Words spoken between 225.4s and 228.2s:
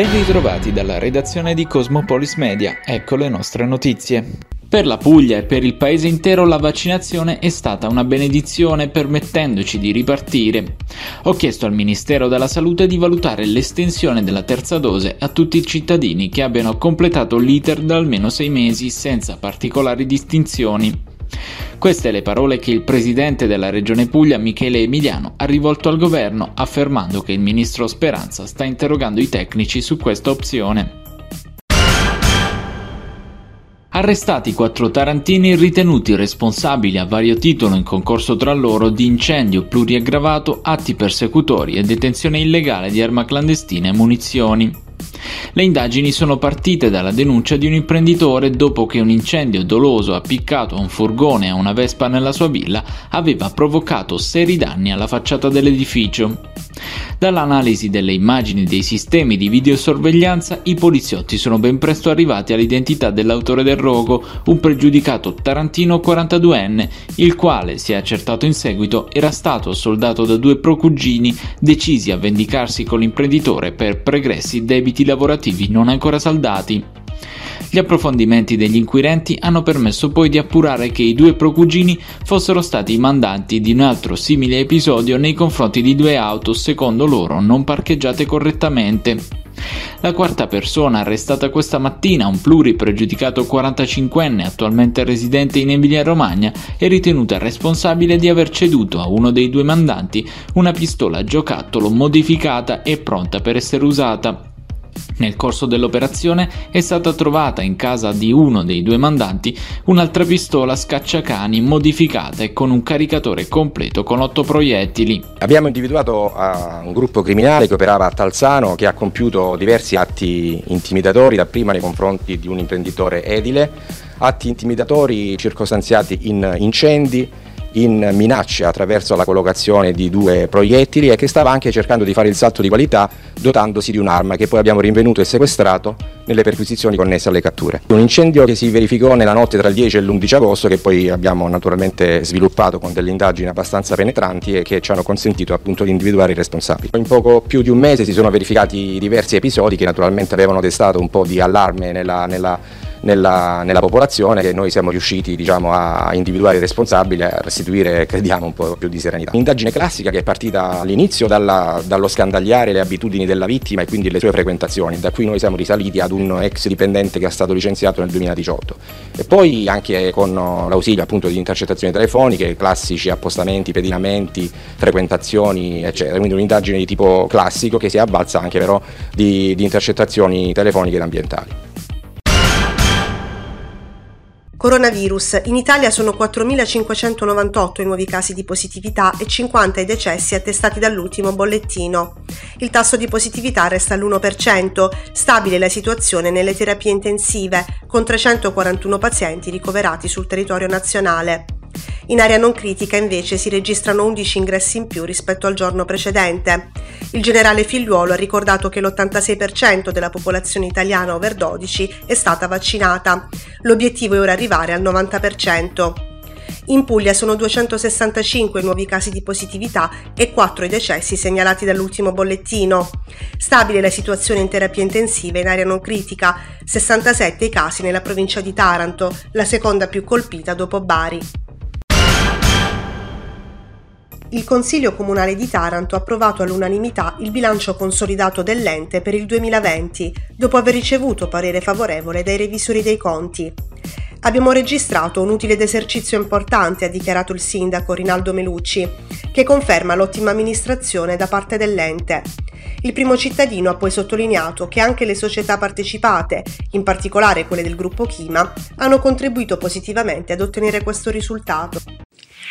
area non critica, 67 i casi nella